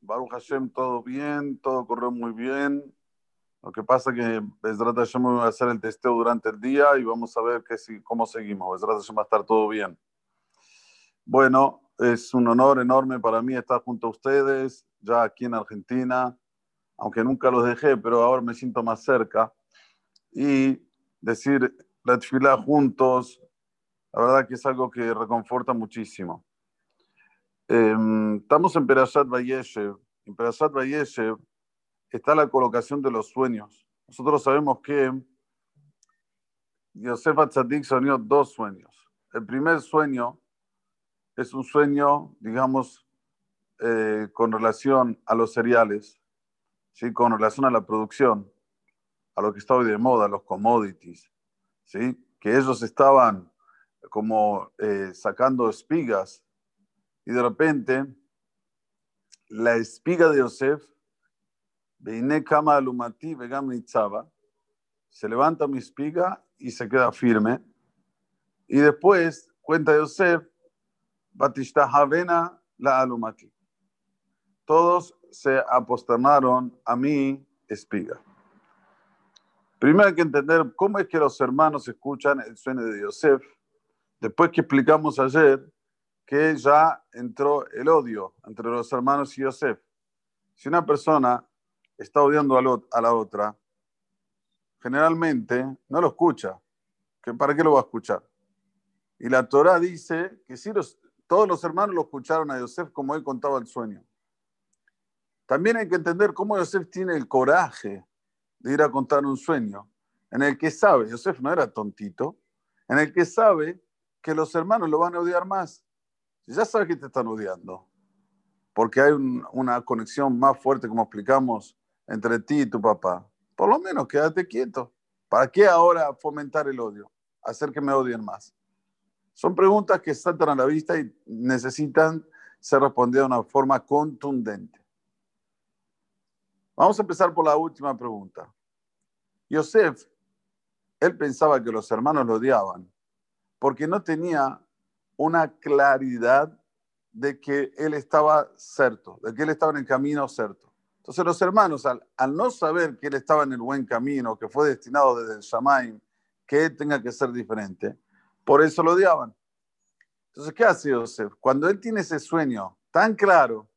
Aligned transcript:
Baruch 0.00 0.30
Hashem, 0.30 0.70
todo 0.70 1.02
bien, 1.02 1.58
todo 1.58 1.86
corrió 1.86 2.10
muy 2.10 2.32
bien. 2.32 2.82
Lo 3.62 3.70
que 3.70 3.82
pasa 3.82 4.14
que 4.14 4.40
Bezrat 4.62 4.96
Hashem 4.96 5.22
voy 5.22 5.40
a 5.40 5.48
hacer 5.48 5.68
el 5.68 5.78
testeo 5.78 6.14
durante 6.14 6.48
el 6.48 6.58
día 6.58 6.96
y 6.98 7.04
vamos 7.04 7.36
a 7.36 7.42
ver 7.42 7.62
que 7.62 7.76
si, 7.76 8.00
cómo 8.00 8.24
seguimos. 8.24 8.80
Bezrat 8.80 8.98
Hashem 8.98 9.16
va 9.16 9.22
a 9.22 9.24
estar 9.24 9.44
todo 9.44 9.68
bien. 9.68 9.98
Bueno, 11.26 11.82
es 11.98 12.32
un 12.32 12.48
honor 12.48 12.80
enorme 12.80 13.20
para 13.20 13.42
mí 13.42 13.54
estar 13.54 13.82
junto 13.82 14.06
a 14.06 14.10
ustedes, 14.10 14.86
ya 15.00 15.22
aquí 15.22 15.44
en 15.44 15.52
Argentina, 15.52 16.38
aunque 16.96 17.22
nunca 17.22 17.50
los 17.50 17.62
dejé, 17.64 17.94
pero 17.98 18.22
ahora 18.22 18.40
me 18.40 18.54
siento 18.54 18.82
más 18.82 19.04
cerca. 19.04 19.52
Y 20.32 20.80
decir 21.20 21.76
la 22.04 22.18
tefilá 22.18 22.56
juntos, 22.56 23.38
la 24.14 24.22
verdad 24.22 24.48
que 24.48 24.54
es 24.54 24.64
algo 24.64 24.90
que 24.90 25.12
reconforta 25.12 25.74
muchísimo. 25.74 26.45
Em, 27.68 28.36
estamos 28.36 28.76
en 28.76 28.86
Perashat 28.86 29.26
Vayeshev. 29.26 29.96
En 30.24 30.36
Perashat 30.36 30.70
Vayeshev 30.70 31.36
está 32.10 32.34
la 32.34 32.48
colocación 32.48 33.02
de 33.02 33.10
los 33.10 33.30
sueños. 33.30 33.88
Nosotros 34.06 34.44
sabemos 34.44 34.80
que 34.80 35.12
Yosef 36.94 37.38
Atzadik 37.38 37.82
soñó 37.82 38.18
dos 38.18 38.52
sueños. 38.52 39.10
El 39.32 39.44
primer 39.44 39.80
sueño 39.80 40.40
es 41.34 41.52
un 41.52 41.64
sueño, 41.64 42.36
digamos, 42.38 43.04
eh, 43.80 44.28
con 44.32 44.52
relación 44.52 45.20
a 45.26 45.34
los 45.34 45.52
cereales, 45.52 46.22
¿sí? 46.92 47.12
con 47.12 47.32
relación 47.32 47.66
a 47.66 47.70
la 47.70 47.84
producción, 47.84 48.50
a 49.34 49.42
lo 49.42 49.52
que 49.52 49.58
está 49.58 49.74
hoy 49.74 49.86
de 49.86 49.98
moda, 49.98 50.28
los 50.28 50.44
commodities, 50.44 51.30
¿sí? 51.84 52.16
que 52.40 52.56
ellos 52.56 52.82
estaban 52.82 53.52
como 54.08 54.72
eh, 54.78 55.10
sacando 55.12 55.68
espigas 55.68 56.45
y 57.26 57.32
de 57.32 57.42
repente 57.42 58.06
la 59.48 59.74
espiga 59.74 60.30
de 60.30 60.38
Yosef, 60.38 60.82
se 65.10 65.28
levanta 65.28 65.66
mi 65.66 65.78
espiga 65.78 66.44
y 66.56 66.70
se 66.70 66.88
queda 66.88 67.10
firme. 67.10 67.60
Y 68.68 68.78
después 68.78 69.52
cuenta 69.60 69.96
Yosef, 69.96 70.46
Batishtahavena 71.32 72.58
la 72.78 73.00
alumati. 73.00 73.52
Todos 74.64 75.14
se 75.30 75.62
aposternaron 75.68 76.78
a 76.84 76.96
mi 76.96 77.44
espiga. 77.68 78.20
Primero 79.78 80.08
hay 80.08 80.14
que 80.14 80.22
entender 80.22 80.72
cómo 80.76 80.98
es 80.98 81.06
que 81.08 81.18
los 81.18 81.40
hermanos 81.40 81.86
escuchan 81.88 82.40
el 82.40 82.56
sueño 82.56 82.84
de 82.84 83.02
Yosef. 83.02 83.42
Después 84.20 84.50
que 84.50 84.62
explicamos 84.62 85.18
ayer 85.18 85.70
que 86.26 86.56
ya 86.56 87.04
entró 87.12 87.66
el 87.70 87.88
odio 87.88 88.34
entre 88.44 88.68
los 88.68 88.92
hermanos 88.92 89.36
y 89.38 89.42
Yosef. 89.42 89.78
Si 90.54 90.68
una 90.68 90.84
persona 90.84 91.46
está 91.96 92.22
odiando 92.22 92.58
a 92.58 93.00
la 93.00 93.14
otra, 93.14 93.56
generalmente 94.80 95.64
no 95.88 96.00
lo 96.00 96.08
escucha. 96.08 96.60
¿Para 97.38 97.54
qué 97.54 97.62
lo 97.62 97.72
va 97.72 97.80
a 97.80 97.82
escuchar? 97.82 98.28
Y 99.18 99.28
la 99.28 99.48
Torah 99.48 99.78
dice 99.78 100.42
que 100.46 100.56
si 100.56 100.72
los, 100.72 100.98
todos 101.26 101.48
los 101.48 101.62
hermanos 101.64 101.94
lo 101.94 102.02
escucharon 102.02 102.50
a 102.50 102.58
Yosef 102.58 102.90
como 102.90 103.14
él 103.14 103.22
contaba 103.22 103.58
el 103.58 103.66
sueño. 103.66 104.04
También 105.46 105.76
hay 105.76 105.88
que 105.88 105.94
entender 105.94 106.34
cómo 106.34 106.58
Yosef 106.58 106.90
tiene 106.90 107.16
el 107.16 107.28
coraje 107.28 108.04
de 108.58 108.72
ir 108.72 108.82
a 108.82 108.90
contar 108.90 109.24
un 109.24 109.36
sueño 109.36 109.88
en 110.30 110.42
el 110.42 110.58
que 110.58 110.70
sabe, 110.70 111.08
Yosef 111.08 111.40
no 111.40 111.52
era 111.52 111.72
tontito, 111.72 112.36
en 112.88 112.98
el 112.98 113.12
que 113.12 113.24
sabe 113.24 113.80
que 114.20 114.34
los 114.34 114.54
hermanos 114.54 114.90
lo 114.90 114.98
van 114.98 115.14
a 115.14 115.20
odiar 115.20 115.46
más. 115.46 115.85
Ya 116.46 116.64
sabe 116.64 116.86
que 116.86 116.96
te 116.96 117.06
están 117.06 117.26
odiando, 117.26 117.86
porque 118.72 119.00
hay 119.00 119.12
una 119.12 119.80
conexión 119.82 120.38
más 120.38 120.58
fuerte, 120.58 120.86
como 120.86 121.02
explicamos, 121.02 121.76
entre 122.06 122.38
ti 122.38 122.60
y 122.60 122.66
tu 122.66 122.80
papá. 122.80 123.28
Por 123.56 123.68
lo 123.68 123.78
menos 123.78 124.06
quédate 124.06 124.46
quieto. 124.46 124.92
¿Para 125.28 125.48
qué 125.50 125.66
ahora 125.66 126.14
fomentar 126.14 126.68
el 126.68 126.78
odio? 126.78 127.10
Hacer 127.42 127.72
que 127.72 127.80
me 127.80 127.92
odien 127.92 128.24
más. 128.24 128.54
Son 129.34 129.54
preguntas 129.54 130.00
que 130.00 130.14
saltan 130.14 130.50
a 130.50 130.54
la 130.54 130.64
vista 130.66 130.98
y 130.98 131.12
necesitan 131.26 132.24
ser 132.60 132.80
respondidas 132.80 133.28
de 133.28 133.34
una 133.34 133.42
forma 133.42 133.84
contundente. 133.84 134.80
Vamos 136.76 136.98
a 136.98 137.02
empezar 137.02 137.34
por 137.34 137.44
la 137.44 137.56
última 137.56 137.96
pregunta. 137.96 138.52
Yosef, 139.48 140.06
él 141.00 141.16
pensaba 141.16 141.62
que 141.62 141.72
los 141.72 141.90
hermanos 141.90 142.26
lo 142.26 142.34
odiaban 142.34 142.90
porque 143.58 143.86
no 143.86 144.02
tenía 144.02 144.60
una 145.16 145.52
claridad 145.58 146.58
de 147.12 147.40
que 147.40 147.72
él 147.78 147.94
estaba 147.94 148.50
cierto, 148.56 149.18
de 149.22 149.34
que 149.34 149.42
él 149.42 149.50
estaba 149.50 149.72
en 149.72 149.78
el 149.78 149.86
camino 149.86 150.28
cierto. 150.28 150.72
Entonces 150.98 151.24
los 151.24 151.40
hermanos, 151.40 151.86
al, 151.86 152.02
no 152.34 152.50
saber 152.50 152.98
que 152.98 153.06
él 153.06 153.14
estaba 153.14 153.44
en 153.44 153.52
el 153.52 153.60
buen 153.60 153.86
camino, 153.86 154.36
que 154.36 154.48
fue 154.48 154.68
destinado 154.68 155.18
desde 155.20 155.34
el 155.34 155.40
Shamaim, 155.40 156.00
que 156.46 156.66
él 156.66 156.76
tenga 156.76 157.00
que 157.00 157.12
ser 157.12 157.32
diferente, 157.32 157.96
por 158.44 158.62
eso 158.62 158.82
lo 158.82 158.92
odiaban. 158.92 159.34
Entonces, 160.28 160.52
¿qué 160.52 160.64
hace 160.64 160.92
Joseph? 160.92 161.32
Cuando 161.40 161.68
él 161.68 161.80
tiene 161.80 162.00
ese 162.00 162.18
sueño 162.18 162.76
tan 162.90 163.14
claro, 163.14 163.68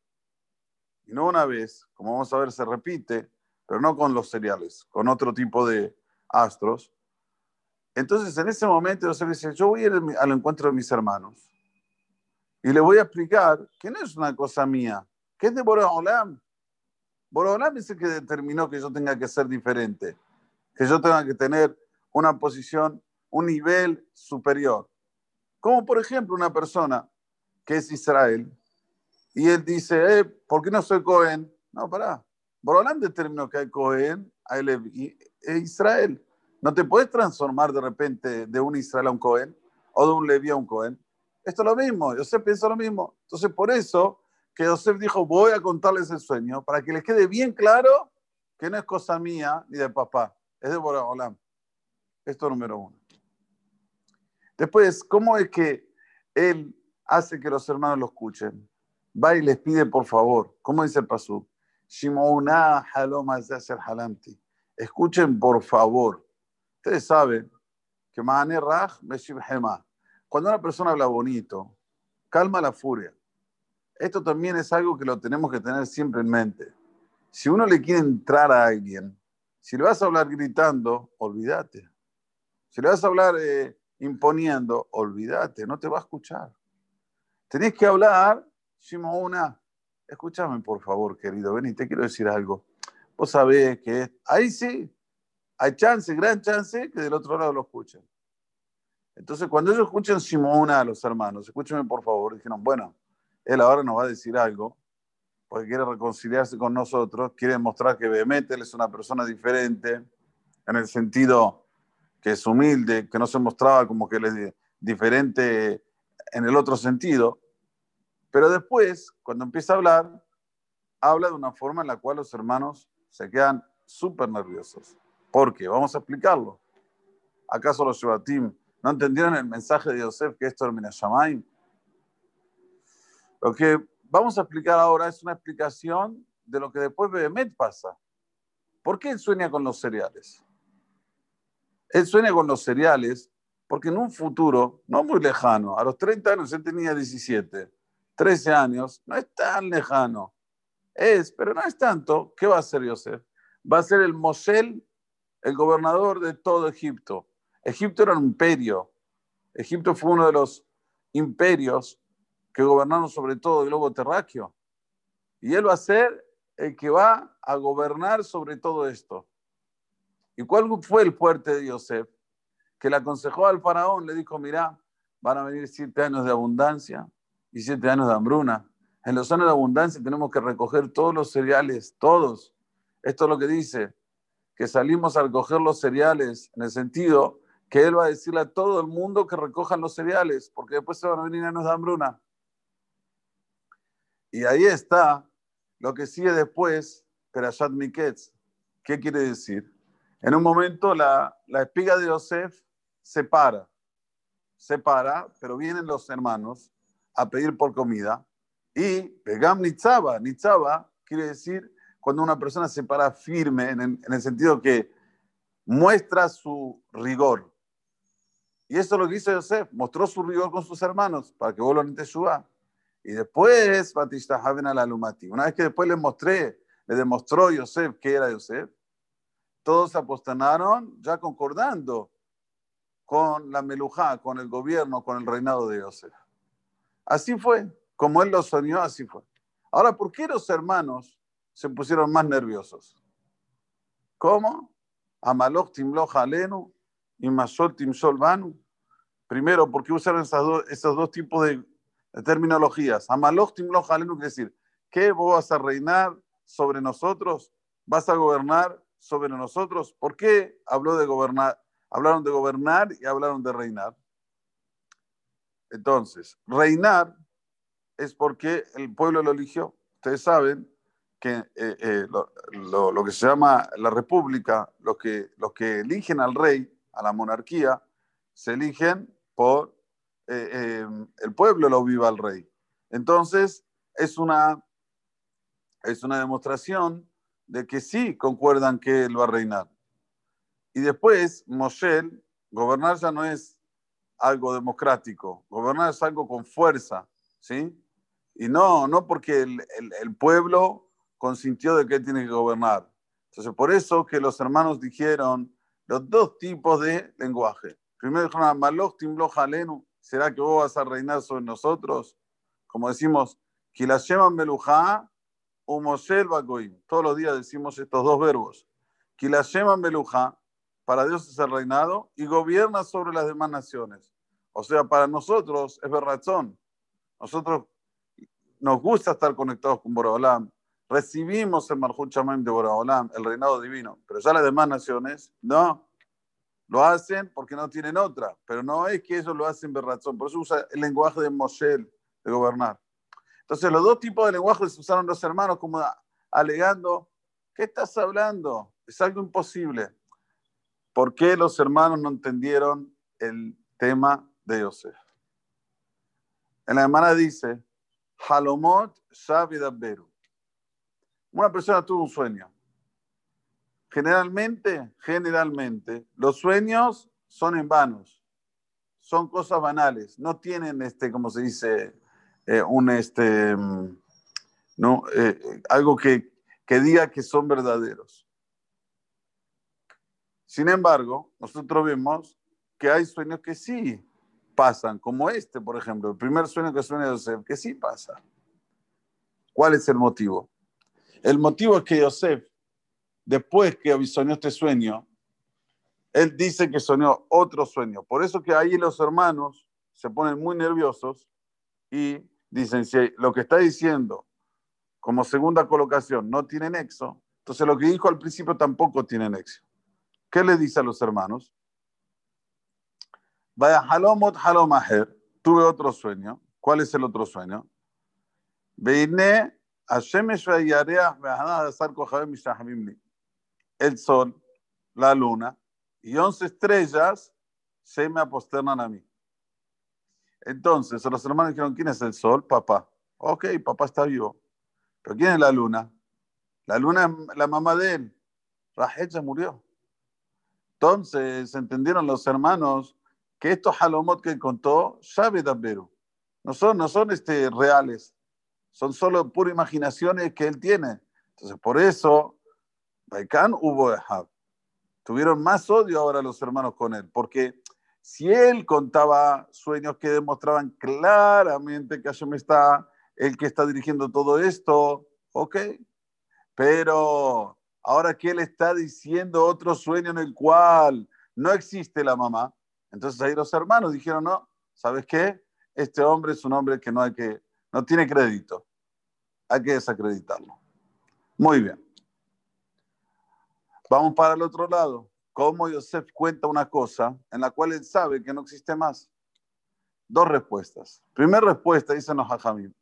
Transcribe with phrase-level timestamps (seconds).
[1.06, 3.30] y no una vez, como vamos a ver, se repite,
[3.66, 5.96] pero no con los cereales, con otro tipo de
[6.28, 6.92] astros.
[8.00, 11.50] Entonces, en ese momento, Joseph dice, yo voy a ir al encuentro de mis hermanos
[12.64, 15.06] y le voy a explicar que no es una cosa mía,
[15.38, 16.40] que es de Boraholam.
[17.30, 20.18] Boraholam es el que determinó que yo tenga que ser diferente,
[20.74, 21.78] que yo tenga que tener
[22.14, 24.90] una posición un nivel superior.
[25.60, 27.06] Como por ejemplo una persona
[27.66, 28.50] que es Israel
[29.34, 31.54] y él dice, eh, ¿por qué no soy Cohen?
[31.74, 32.24] No, pará.
[32.62, 36.26] Borolam determinó que hay Cohen, hay e Israel.
[36.62, 39.56] No te puedes transformar de repente de un Israel a un Cohen
[39.94, 41.00] o de un Levi a un Cohen.
[41.44, 43.16] Esto es lo mismo, Yosef piensa lo mismo.
[43.24, 44.22] Entonces, por eso
[44.54, 48.12] que Yosef dijo, voy a contarles el sueño, para que les quede bien claro
[48.58, 51.38] que no es cosa mía ni de papá, es de Borolam.
[52.26, 53.00] Esto número uno.
[54.58, 55.90] Después, ¿cómo es que
[56.36, 58.70] él hace que los hermanos lo escuchen?
[59.16, 60.58] Va y les pide por favor.
[60.62, 61.48] ¿Cómo dice el pasú?
[64.76, 66.29] Escuchen por favor.
[66.80, 67.52] Ustedes saben
[68.14, 68.22] que
[70.28, 71.78] cuando una persona habla bonito,
[72.30, 73.14] calma la furia.
[73.96, 76.74] Esto también es algo que lo tenemos que tener siempre en mente.
[77.32, 79.20] Si uno le quiere entrar a alguien,
[79.60, 81.90] si le vas a hablar gritando, olvídate.
[82.70, 86.54] Si le vas a hablar eh, imponiendo, olvídate, no te va a escuchar.
[87.50, 88.48] Tenés que hablar,
[88.94, 89.62] una
[90.08, 92.66] escúchame por favor, querido, ven y te quiero decir algo.
[93.18, 94.90] Vos sabés que ahí sí,
[95.60, 98.02] hay chance, gran chance, que del otro lado lo escuchen.
[99.14, 102.96] Entonces, cuando ellos escuchan Simona a los hermanos, escúchame por favor, dijeron, bueno,
[103.44, 104.78] él ahora nos va a decir algo,
[105.50, 110.02] porque quiere reconciliarse con nosotros, quiere mostrar que Behemet es una persona diferente,
[110.66, 111.66] en el sentido
[112.22, 115.84] que es humilde, que no se mostraba como que él es diferente
[116.32, 117.40] en el otro sentido.
[118.32, 120.24] Pero después, cuando empieza a hablar,
[121.02, 124.96] habla de una forma en la cual los hermanos se quedan súper nerviosos.
[125.32, 125.68] ¿Por qué?
[125.68, 126.60] Vamos a explicarlo.
[127.48, 131.44] ¿Acaso los Shebatim no entendieron el mensaje de Yosef que esto termina Shamaim?
[133.42, 137.98] Lo que vamos a explicar ahora, es una explicación de lo que después Behemet pasa.
[138.84, 140.44] ¿Por qué él sueña con los cereales?
[141.90, 143.32] Él sueña con los cereales
[143.68, 147.72] porque en un futuro, no muy lejano, a los 30 años él tenía 17,
[148.16, 150.34] 13 años, no es tan lejano.
[150.96, 152.34] Es, pero no es tanto.
[152.36, 153.22] ¿Qué va a hacer Yosef?
[153.72, 154.84] Va a ser el Mosel,
[155.42, 157.28] el gobernador de todo Egipto.
[157.64, 158.92] Egipto era un imperio.
[159.54, 160.66] Egipto fue uno de los
[161.14, 162.00] imperios
[162.54, 164.54] que gobernaron sobre todo el globo terráqueo.
[165.42, 166.26] Y él va a ser
[166.58, 169.26] el que va a gobernar sobre todo esto.
[170.36, 172.08] ¿Y cuál fue el fuerte de Yosef?
[172.78, 174.78] Que le aconsejó al faraón, le dijo, mira,
[175.22, 177.10] van a venir siete años de abundancia
[177.52, 178.70] y siete años de hambruna.
[179.06, 182.54] En los años de abundancia tenemos que recoger todos los cereales, todos.
[183.02, 183.94] Esto es lo que dice,
[184.60, 187.40] que salimos a recoger los cereales, en el sentido
[187.70, 190.98] que él va a decirle a todo el mundo que recojan los cereales, porque después
[191.00, 192.22] se van a venir años de hambruna.
[194.32, 195.26] Y ahí está
[195.80, 198.34] lo que sigue después, Perashat Miketz.
[198.84, 199.74] ¿Qué quiere decir?
[200.20, 202.62] En un momento la, la espiga de Yosef
[203.02, 203.70] se para,
[204.58, 206.70] se para, pero vienen los hermanos
[207.16, 208.28] a pedir por comida
[208.76, 214.14] y Pegam Nitzaba, Nitzaba quiere decir cuando una persona se para firme en el, en
[214.14, 214.92] el sentido que
[215.66, 217.54] muestra su rigor.
[218.68, 221.62] Y eso es lo que hizo Yosef, mostró su rigor con sus hermanos para que
[221.62, 222.48] vuelvan en Teshuvah.
[223.04, 225.28] Y después, Batista Javen al Alumati.
[225.28, 228.70] Una vez que después les mostré, le demostró Yosef que era Yosef,
[229.64, 232.12] todos apostanaron ya concordando
[233.06, 236.14] con la Melujá, con el gobierno, con el reinado de Yosef.
[237.06, 239.24] Así fue, como él lo soñó, así fue.
[239.72, 241.19] Ahora, ¿por qué los hermanos
[241.60, 242.96] se pusieron más nerviosos?
[244.18, 244.74] ¿Cómo?
[245.22, 246.74] Amaloch timloch alenu
[247.18, 248.58] y Masol timsol banu.
[249.28, 251.62] Primero, ¿por qué usaron esos dos tipos de
[252.24, 253.10] terminologías.
[253.10, 254.58] Amaloj timloch alenu quiere decir,
[254.90, 257.52] ¿qué vos vas a reinar sobre nosotros?
[257.86, 259.94] ¿Vas a gobernar sobre nosotros?
[260.00, 261.62] ¿Por qué habló de gobernar?
[261.90, 263.98] Hablaron de gobernar y hablaron de reinar.
[265.72, 267.18] Entonces, reinar
[267.98, 269.78] es porque el pueblo lo eligió.
[269.96, 270.79] Ustedes saben
[271.20, 276.20] que eh, eh, lo, lo, que se llama la república, los que, los que eligen
[276.20, 277.82] al rey, a la monarquía,
[278.34, 279.76] se eligen por
[280.28, 282.50] eh, em, el pueblo lo viva al rey.
[282.90, 284.64] Entonces, es una,
[285.84, 287.10] es una demostración
[287.48, 289.70] de que sí concuerdan que él va a reinar.
[290.74, 292.04] Y después, Moshe,
[292.52, 293.58] gobernar ya no es
[294.20, 297.08] algo democrático, gobernar es algo con fuerza,
[297.40, 297.76] ¿sí?
[298.36, 299.66] Y no, no porque el,
[300.02, 300.89] el, pueblo
[301.20, 302.92] consintió de que tiene que gobernar.
[303.30, 305.56] Entonces, por eso que los hermanos dijeron
[305.86, 307.78] los dos tipos de lenguaje.
[307.98, 312.18] Primero dijeron, Maloch timloch alenu, ¿Será que vos vas a reinar sobre nosotros?
[312.66, 313.38] Como decimos,
[313.74, 315.08] Kilasheman Melujá
[315.66, 316.82] o Mosel Bagoim.
[316.88, 318.66] Todos los días decimos estos dos verbos.
[319.18, 320.40] Kilasheman Melujá,
[320.86, 324.12] para Dios es el reinado y gobierna sobre las demás naciones.
[324.54, 326.58] O sea, para nosotros es razón.
[327.20, 327.66] Nosotros
[328.60, 330.50] nos gusta estar conectados con Boraholam.
[330.90, 334.00] Recibimos el Marjut de Boraholam, el reinado divino.
[334.08, 335.88] Pero ya las demás naciones, no.
[336.68, 340.18] Lo hacen porque no tienen otra, pero no es que ellos lo hacen de razón.
[340.18, 342.80] Por eso usa el lenguaje de Moshe, de gobernar.
[343.42, 345.84] Entonces, los dos tipos de lenguajes usaron los hermanos como
[346.32, 347.10] alegando,
[347.56, 348.72] ¿qué estás hablando?
[348.86, 349.96] Es algo imposible.
[350.94, 354.96] ¿Por qué los hermanos no entendieron el tema de Yosef?
[356.68, 357.64] En la hermana dice,
[358.28, 358.96] Halomot
[359.74, 360.09] Beru.
[361.32, 362.52] Una persona tuvo un sueño.
[363.90, 368.24] Generalmente, generalmente, los sueños son en vanos,
[369.00, 371.96] son cosas banales, no tienen, este, como se dice,
[372.46, 373.98] eh, un, este, mm,
[374.78, 376.32] no, eh, algo que,
[376.66, 378.28] que diga que son verdaderos.
[380.46, 382.38] Sin embargo, nosotros vemos
[382.78, 384.04] que hay sueños que sí
[384.56, 388.22] pasan, como este, por ejemplo, el primer sueño que sueña Yosef, que sí pasa.
[389.54, 390.50] ¿Cuál es el motivo?
[391.24, 392.50] El motivo es que Yosef
[393.30, 395.08] después que soñó este sueño,
[396.14, 398.02] él dice que soñó otro sueño.
[398.02, 401.30] Por eso que ahí los hermanos se ponen muy nerviosos
[401.92, 404.26] y dicen, si lo que está diciendo
[405.00, 409.62] como segunda colocación no tiene nexo, entonces lo que dijo al principio tampoco tiene nexo.
[410.32, 411.54] ¿Qué le dice a los hermanos?
[413.56, 416.42] Vaya halomot halomaher, tuve otro sueño.
[416.60, 417.70] ¿Cuál es el otro sueño?
[418.76, 419.59] Veine
[423.80, 424.42] El sol,
[424.94, 425.58] la luna
[426.02, 427.34] y once estrellas
[427.84, 429.04] se me aposternan a mí.
[430.42, 432.46] Entonces los hermanos dijeron, ¿quién es el sol?
[432.46, 432.88] Papá.
[433.18, 434.40] Ok, papá está vivo.
[435.02, 435.92] Pero ¿quién es la luna?
[436.66, 438.18] La luna es la mamá de él.
[438.76, 439.62] Rahel ya murió.
[440.74, 442.96] Entonces entendieron los hermanos
[443.40, 445.92] que estos halomot que contó, sabe Dabberu.
[446.44, 448.14] No son, no son este, reales,
[448.80, 451.02] son solo pura imaginaciones que él tiene.
[451.32, 452.38] Entonces, por eso,
[453.08, 454.30] Baikán hubo Ehab.
[455.04, 457.60] Tuvieron más odio ahora los hermanos con él, porque
[458.00, 464.40] si él contaba sueños que demostraban claramente que Hashem está, el que está dirigiendo todo
[464.40, 465.58] esto, ok,
[466.56, 472.56] pero ahora que él está diciendo otro sueño en el cual no existe la mamá,
[472.94, 475.44] entonces ahí los hermanos dijeron, no, ¿sabes qué?
[475.76, 477.42] Este hombre es un hombre que no hay que,
[477.74, 478.66] no tiene crédito,
[479.50, 480.58] hay que desacreditarlo.
[481.38, 481.84] Muy bien.
[483.90, 485.10] Vamos para el otro lado.
[485.34, 489.10] ¿Cómo Yosef cuenta una cosa en la cual él sabe que no existe más?
[490.08, 491.02] Dos respuestas.
[491.14, 492.74] Primera respuesta, dice Nohajamim,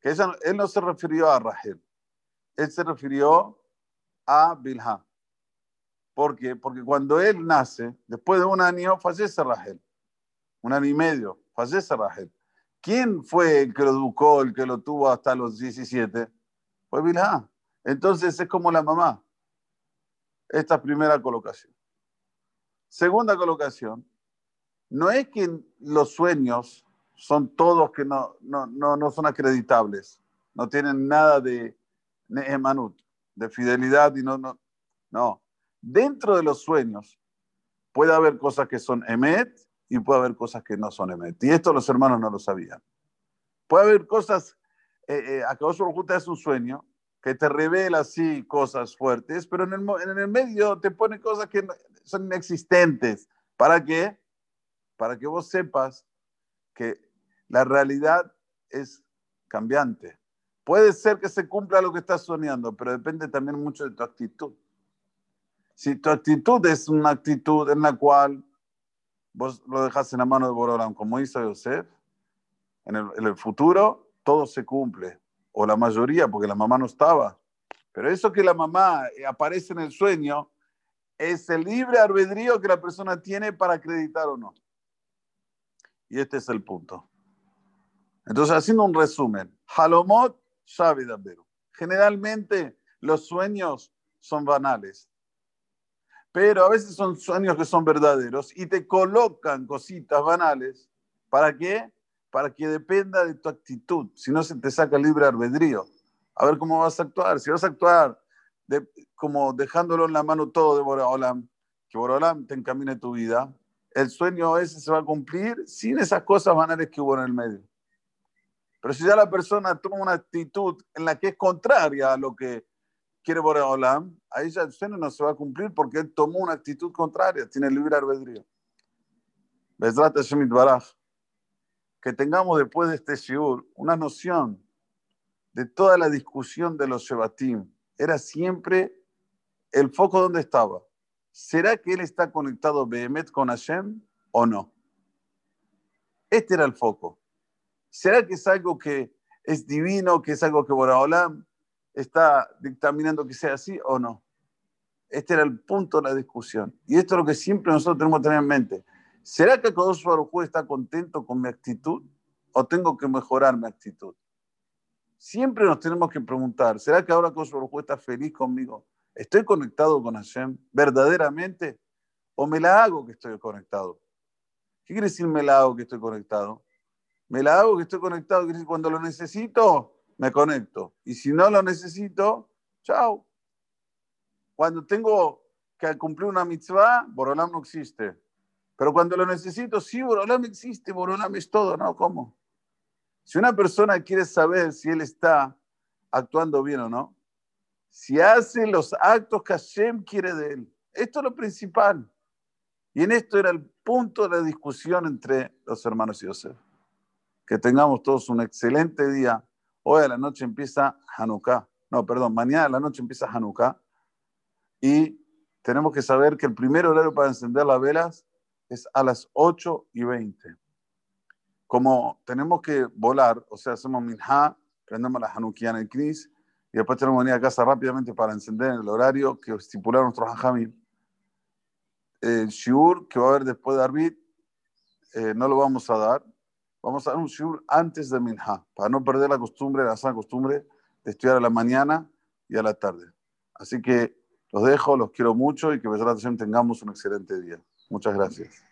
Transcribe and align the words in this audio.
que 0.00 0.10
él 0.10 0.56
no 0.56 0.66
se 0.66 0.80
refirió 0.80 1.30
a 1.30 1.38
Rahel, 1.38 1.82
él 2.56 2.70
se 2.70 2.84
refirió 2.84 3.58
a 4.26 4.54
Bilha. 4.54 5.04
¿Por 6.14 6.36
qué? 6.36 6.54
Porque 6.54 6.84
cuando 6.84 7.20
él 7.20 7.44
nace, 7.44 7.94
después 8.06 8.40
de 8.40 8.46
un 8.46 8.60
año, 8.60 8.96
fallece 8.98 9.42
Rahel. 9.42 9.82
Un 10.62 10.72
año 10.72 10.86
y 10.86 10.94
medio, 10.94 11.40
fallece 11.52 11.96
Rahel. 11.96 12.32
¿Quién 12.84 13.24
fue 13.24 13.62
el 13.62 13.74
que 13.74 13.82
lo 13.82 13.90
educó, 13.90 14.42
el 14.42 14.52
que 14.52 14.66
lo 14.66 14.78
tuvo 14.80 15.08
hasta 15.08 15.34
los 15.34 15.58
17? 15.58 16.28
Fue 16.90 17.02
Bilha. 17.02 17.48
Entonces 17.82 18.38
es 18.38 18.48
como 18.48 18.70
la 18.70 18.82
mamá. 18.82 19.22
Esta 20.48 20.80
primera 20.80 21.20
colocación. 21.20 21.74
Segunda 22.88 23.36
colocación. 23.36 24.06
No 24.90 25.10
es 25.10 25.28
que 25.28 25.48
los 25.80 26.14
sueños 26.14 26.84
son 27.14 27.48
todos 27.56 27.90
que 27.90 28.04
no, 28.04 28.36
no, 28.40 28.66
no, 28.66 28.96
no 28.96 29.10
son 29.10 29.26
acreditables. 29.26 30.20
No 30.52 30.68
tienen 30.68 31.08
nada 31.08 31.40
de 31.40 31.76
neemanut, 32.28 33.00
de 33.34 33.48
fidelidad 33.48 34.14
y 34.14 34.22
no, 34.22 34.36
no. 34.36 34.60
No 35.10 35.44
dentro 35.84 36.36
de 36.36 36.42
los 36.42 36.62
sueños 36.62 37.18
puede 37.92 38.14
haber 38.14 38.38
cosas 38.38 38.68
que 38.68 38.78
son 38.78 39.04
emet 39.06 39.60
y 39.88 39.98
puede 39.98 40.20
haber 40.20 40.36
cosas 40.36 40.62
que 40.62 40.76
no 40.76 40.90
son 40.90 41.10
emet. 41.12 41.42
Y 41.42 41.50
esto 41.50 41.72
los 41.72 41.88
hermanos 41.88 42.20
no 42.20 42.30
lo 42.30 42.38
sabían. 42.38 42.82
Puede 43.66 43.84
haber 43.84 44.06
cosas, 44.06 44.56
eh, 45.06 45.22
eh, 45.26 45.42
acá 45.46 45.66
es 46.16 46.28
un 46.28 46.36
sueño 46.36 46.84
que 47.22 47.34
te 47.34 47.48
revela 47.48 48.00
así 48.00 48.44
cosas 48.44 48.96
fuertes, 48.96 49.46
pero 49.46 49.64
en 49.64 49.72
el, 49.72 49.86
en 50.02 50.18
el 50.18 50.28
medio 50.28 50.78
te 50.78 50.90
pone 50.90 51.20
cosas 51.20 51.46
que 51.46 51.66
son 52.02 52.26
inexistentes. 52.26 53.28
¿Para 53.56 53.82
qué? 53.82 54.18
Para 54.96 55.18
que 55.18 55.26
vos 55.26 55.48
sepas 55.48 56.04
que 56.74 57.00
la 57.48 57.64
realidad 57.64 58.32
es 58.68 59.02
cambiante. 59.48 60.18
Puede 60.64 60.92
ser 60.92 61.18
que 61.18 61.28
se 61.28 61.48
cumpla 61.48 61.80
lo 61.80 61.92
que 61.92 62.00
estás 62.00 62.24
soñando, 62.24 62.74
pero 62.74 62.92
depende 62.92 63.28
también 63.28 63.62
mucho 63.62 63.84
de 63.84 63.90
tu 63.90 64.02
actitud. 64.02 64.54
Si 65.74 65.96
tu 65.96 66.10
actitud 66.10 66.64
es 66.66 66.88
una 66.88 67.10
actitud 67.10 67.68
en 67.70 67.80
la 67.80 67.92
cual 67.92 68.44
vos 69.34 69.62
lo 69.66 69.84
dejas 69.84 70.10
en 70.12 70.20
la 70.20 70.24
mano 70.24 70.46
de 70.46 70.52
Borolam, 70.52 70.94
como 70.94 71.20
hizo 71.20 71.42
Yosef, 71.42 71.86
en 72.86 72.96
el, 72.96 73.36
futuro 73.36 74.10
todo 74.22 74.46
se 74.46 74.64
cumple, 74.64 75.20
o 75.52 75.66
la 75.66 75.76
mayoría, 75.76 76.28
porque 76.28 76.48
la 76.48 76.54
mamá 76.54 76.78
no 76.78 76.86
estaba. 76.86 77.38
Pero 77.92 78.10
eso 78.10 78.32
que 78.32 78.42
la 78.42 78.54
mamá 78.54 79.02
aparece 79.26 79.72
en 79.72 79.80
el 79.80 79.90
sueño 79.90 80.50
es 81.18 81.48
el 81.50 81.62
libre 81.62 81.98
albedrío 81.98 82.60
que 82.60 82.68
la 82.68 82.80
persona 82.80 83.20
tiene 83.20 83.52
para 83.52 83.74
acreditar 83.74 84.26
o 84.26 84.36
no. 84.36 84.54
Y 86.08 86.18
este 86.18 86.38
es 86.38 86.48
el 86.48 86.62
punto. 86.62 87.08
Entonces, 88.26 88.56
haciendo 88.56 88.84
un 88.84 88.94
resumen, 88.94 89.56
Halomot, 89.66 90.40
Shavidaberu. 90.64 91.44
Generalmente 91.72 92.78
los 93.00 93.26
sueños 93.26 93.92
son 94.20 94.44
banales 94.44 95.08
pero 96.34 96.64
a 96.64 96.68
veces 96.68 96.96
son 96.96 97.16
sueños 97.16 97.56
que 97.56 97.64
son 97.64 97.84
verdaderos 97.84 98.50
y 98.56 98.66
te 98.66 98.88
colocan 98.88 99.68
cositas 99.68 100.20
banales. 100.20 100.90
¿Para 101.30 101.56
qué? 101.56 101.88
Para 102.28 102.52
que 102.52 102.66
dependa 102.66 103.24
de 103.24 103.34
tu 103.34 103.48
actitud, 103.48 104.08
si 104.16 104.32
no 104.32 104.42
se 104.42 104.56
te 104.56 104.68
saca 104.72 104.98
libre 104.98 105.26
albedrío. 105.26 105.86
A 106.34 106.46
ver 106.46 106.58
cómo 106.58 106.80
vas 106.80 106.98
a 106.98 107.04
actuar. 107.04 107.38
Si 107.38 107.52
vas 107.52 107.62
a 107.62 107.68
actuar 107.68 108.20
como 109.14 109.52
dejándolo 109.52 110.06
en 110.06 110.12
la 110.12 110.24
mano 110.24 110.48
todo 110.48 110.76
de 110.76 110.82
Boraholam, 110.82 111.48
que 111.88 111.98
Boraholam 111.98 112.44
te 112.48 112.54
encamine 112.54 112.96
tu 112.96 113.12
vida, 113.12 113.54
el 113.92 114.10
sueño 114.10 114.58
ese 114.58 114.80
se 114.80 114.90
va 114.90 114.98
a 114.98 115.04
cumplir 115.04 115.62
sin 115.68 116.00
esas 116.00 116.24
cosas 116.24 116.56
banales 116.56 116.90
que 116.90 117.00
hubo 117.00 117.16
en 117.16 117.22
el 117.26 117.32
medio. 117.32 117.62
Pero 118.80 118.92
si 118.92 119.06
ya 119.06 119.14
la 119.14 119.30
persona 119.30 119.76
toma 119.76 119.98
una 119.98 120.14
actitud 120.14 120.82
en 120.94 121.04
la 121.04 121.16
que 121.16 121.28
es 121.28 121.36
contraria 121.36 122.12
a 122.12 122.16
lo 122.16 122.34
que 122.34 122.66
quiere 123.24 123.40
Boreolam, 123.40 124.16
ahí 124.30 124.50
ya 124.50 124.70
sueño 124.70 124.96
no 124.96 125.10
se 125.10 125.24
va 125.24 125.30
a 125.30 125.34
cumplir 125.34 125.72
porque 125.72 125.98
él 125.98 126.12
tomó 126.12 126.40
una 126.40 126.52
actitud 126.52 126.92
contraria, 126.92 127.48
tiene 127.48 127.70
libre 127.70 127.96
albedrío. 127.96 128.44
Que 132.00 132.12
tengamos 132.12 132.58
después 132.58 132.90
de 132.90 132.96
este 132.96 133.16
shiur 133.16 133.66
una 133.74 133.96
noción 133.96 134.62
de 135.52 135.64
toda 135.64 135.96
la 135.96 136.10
discusión 136.10 136.76
de 136.76 136.86
los 136.86 137.02
Shebatim. 137.02 137.68
Era 137.96 138.18
siempre 138.18 138.94
el 139.72 139.90
foco 139.90 140.20
donde 140.20 140.40
estaba. 140.40 140.82
¿Será 141.30 141.76
que 141.76 141.94
él 141.94 142.00
está 142.00 142.30
conectado 142.30 142.86
Behemet 142.86 143.30
con 143.30 143.48
Hashem 143.48 144.00
o 144.32 144.46
no? 144.46 144.72
Este 146.30 146.54
era 146.54 146.64
el 146.64 146.74
foco. 146.74 147.18
¿Será 147.88 148.26
que 148.26 148.34
es 148.34 148.46
algo 148.46 148.78
que 148.78 149.14
es 149.44 149.66
divino, 149.66 150.20
que 150.22 150.32
es 150.32 150.42
algo 150.42 150.64
que 150.64 150.72
Boraholam 150.72 151.46
está 151.94 152.50
dictaminando 152.60 153.26
que 153.26 153.34
sea 153.34 153.54
así 153.54 153.78
o 153.84 153.98
no. 153.98 154.22
Este 155.08 155.34
era 155.34 155.44
el 155.44 155.60
punto 155.60 156.00
de 156.00 156.08
la 156.08 156.14
discusión. 156.14 156.76
Y 156.86 156.96
esto 156.96 157.14
es 157.14 157.18
lo 157.18 157.24
que 157.24 157.34
siempre 157.34 157.72
nosotros 157.72 157.98
tenemos 157.98 158.18
que 158.18 158.24
tener 158.24 158.38
en 158.40 158.46
mente. 158.46 158.84
¿Será 159.22 159.60
que 159.60 159.72
Kodosh 159.72 160.04
Baruj 160.04 160.42
está 160.42 160.66
contento 160.66 161.24
con 161.24 161.40
mi 161.40 161.48
actitud 161.48 162.02
o 162.52 162.66
tengo 162.66 162.96
que 162.96 163.08
mejorar 163.08 163.56
mi 163.56 163.66
actitud? 163.66 164.14
Siempre 165.16 165.64
nos 165.64 165.78
tenemos 165.80 166.10
que 166.10 166.20
preguntar, 166.20 166.78
¿será 166.78 167.04
que 167.04 167.12
ahora 167.12 167.30
Kodosh 167.30 167.52
Baruj 167.52 167.80
está 167.80 167.96
feliz 167.96 168.32
conmigo? 168.32 168.84
¿Estoy 169.14 169.44
conectado 169.44 170.02
con 170.02 170.16
Hashem 170.16 170.58
verdaderamente 170.72 171.78
o 172.34 172.46
me 172.46 172.58
la 172.58 172.82
hago 172.82 173.06
que 173.06 173.12
estoy 173.12 173.38
conectado? 173.38 174.00
¿Qué 174.84 174.92
quiere 174.92 175.06
decir 175.06 175.26
me 175.26 175.42
la 175.42 175.60
hago 175.60 175.76
que 175.76 175.82
estoy 175.82 176.00
conectado? 176.00 176.64
Me 177.28 177.42
la 177.42 177.60
hago 177.60 177.76
que 177.76 177.84
estoy 177.84 178.00
conectado, 178.00 178.42
quiere 178.42 178.54
decir 178.54 178.66
cuando 178.66 178.90
lo 178.90 179.00
necesito, 179.00 179.93
me 180.18 180.30
conecto. 180.32 180.94
Y 181.04 181.14
si 181.14 181.32
no 181.32 181.50
lo 181.50 181.62
necesito, 181.62 182.50
chao. 182.82 183.26
Cuando 184.54 184.84
tengo 184.86 185.44
que 185.78 185.96
cumplir 185.98 186.28
una 186.28 186.44
mitzvah, 186.44 187.06
Borolam 187.08 187.50
no 187.50 187.58
existe. 187.60 188.20
Pero 188.76 188.92
cuando 188.92 189.16
lo 189.16 189.26
necesito, 189.26 189.80
sí, 189.80 190.02
Borolam 190.02 190.44
existe, 190.44 190.92
Borolam 190.92 191.34
es 191.36 191.50
todo, 191.50 191.76
¿no? 191.76 191.94
¿Cómo? 191.96 192.36
Si 193.24 193.38
una 193.38 193.54
persona 193.54 194.00
quiere 194.00 194.24
saber 194.24 194.72
si 194.72 194.90
él 194.90 195.00
está 195.00 195.56
actuando 196.10 196.62
bien 196.62 196.80
o 196.80 196.88
no, 196.88 197.16
si 197.88 198.20
hace 198.20 198.66
los 198.66 198.92
actos 199.00 199.42
que 199.42 199.52
Hashem 199.52 200.02
quiere 200.02 200.34
de 200.34 200.52
él, 200.54 200.74
esto 200.92 201.20
es 201.20 201.24
lo 201.24 201.34
principal. 201.34 202.10
Y 202.92 203.02
en 203.02 203.12
esto 203.12 203.38
era 203.38 203.50
el 203.50 203.64
punto 203.82 204.28
de 204.28 204.36
la 204.36 204.42
discusión 204.42 205.06
entre 205.06 205.56
los 205.64 205.84
hermanos 205.84 206.22
y 206.22 206.26
Yosef. 206.26 206.56
Que 207.46 207.58
tengamos 207.58 208.02
todos 208.02 208.28
un 208.28 208.40
excelente 208.40 209.10
día 209.10 209.44
Hoy 209.86 210.02
a 210.02 210.08
la 210.08 210.16
noche 210.16 210.44
empieza 210.44 210.98
Hanukkah. 211.14 211.68
No, 211.90 212.06
perdón, 212.06 212.32
mañana 212.32 212.64
a 212.64 212.68
la 212.70 212.80
noche 212.80 213.02
empieza 213.02 213.26
Hanukkah. 213.30 213.78
Y 214.80 215.20
tenemos 215.60 215.92
que 215.92 216.00
saber 216.00 216.38
que 216.38 216.46
el 216.46 216.54
primer 216.54 216.86
horario 216.86 217.12
para 217.12 217.28
encender 217.28 217.66
las 217.66 217.78
velas 217.78 218.26
es 218.70 218.88
a 218.94 219.04
las 219.04 219.28
8 219.34 219.88
y 219.92 220.04
20. 220.04 220.56
Como 221.66 222.18
tenemos 222.24 222.62
que 222.62 222.86
volar, 222.94 223.44
o 223.50 223.58
sea, 223.58 223.74
hacemos 223.74 224.02
minha, 224.02 224.56
prendemos 224.86 225.20
la 225.20 225.28
Hanukkah 225.28 225.70
en 225.70 225.76
el 225.76 225.88
Knis 225.90 226.30
y 226.72 226.78
después 226.78 226.98
tenemos 226.98 227.20
que 227.20 227.24
venir 227.24 227.34
a 227.34 227.40
casa 227.42 227.62
rápidamente 227.62 228.14
para 228.14 228.32
encender 228.32 228.70
el 228.72 228.88
horario 228.88 229.38
que 229.38 229.52
estipularon 229.52 230.06
nuestros 230.06 230.30
hajamim. 230.30 230.74
El 232.22 232.48
shiur 232.48 233.06
que 233.06 233.20
va 233.20 233.26
a 233.26 233.28
haber 233.30 233.44
después 233.44 233.76
de 233.76 233.84
Arbit 233.84 234.18
eh, 235.12 235.34
no 235.34 235.46
lo 235.46 235.58
vamos 235.58 235.90
a 235.90 235.98
dar, 235.98 236.24
vamos 236.84 237.06
a 237.06 237.12
dar 237.12 237.18
un 237.18 237.26
shur 237.26 237.64
antes 237.66 238.10
de 238.10 238.20
Minha, 238.20 238.62
para 238.74 238.90
no 238.90 239.02
perder 239.02 239.30
la 239.30 239.38
costumbre, 239.38 239.84
la 239.84 239.96
sana 239.96 240.14
costumbre 240.14 240.66
de 241.02 241.10
estudiar 241.10 241.38
a 241.38 241.40
la 241.40 241.50
mañana 241.50 242.08
y 242.48 242.56
a 242.56 242.62
la 242.62 242.74
tarde. 242.74 243.06
Así 243.54 243.80
que 243.80 244.14
los 244.52 244.64
dejo, 244.64 244.96
los 244.96 245.10
quiero 245.10 245.34
mucho 245.34 245.72
y 245.72 245.80
que 245.80 245.88
tengamos 246.36 246.82
un 246.82 246.90
excelente 246.90 247.40
día. 247.40 247.60
Muchas 247.88 248.14
gracias. 248.14 248.62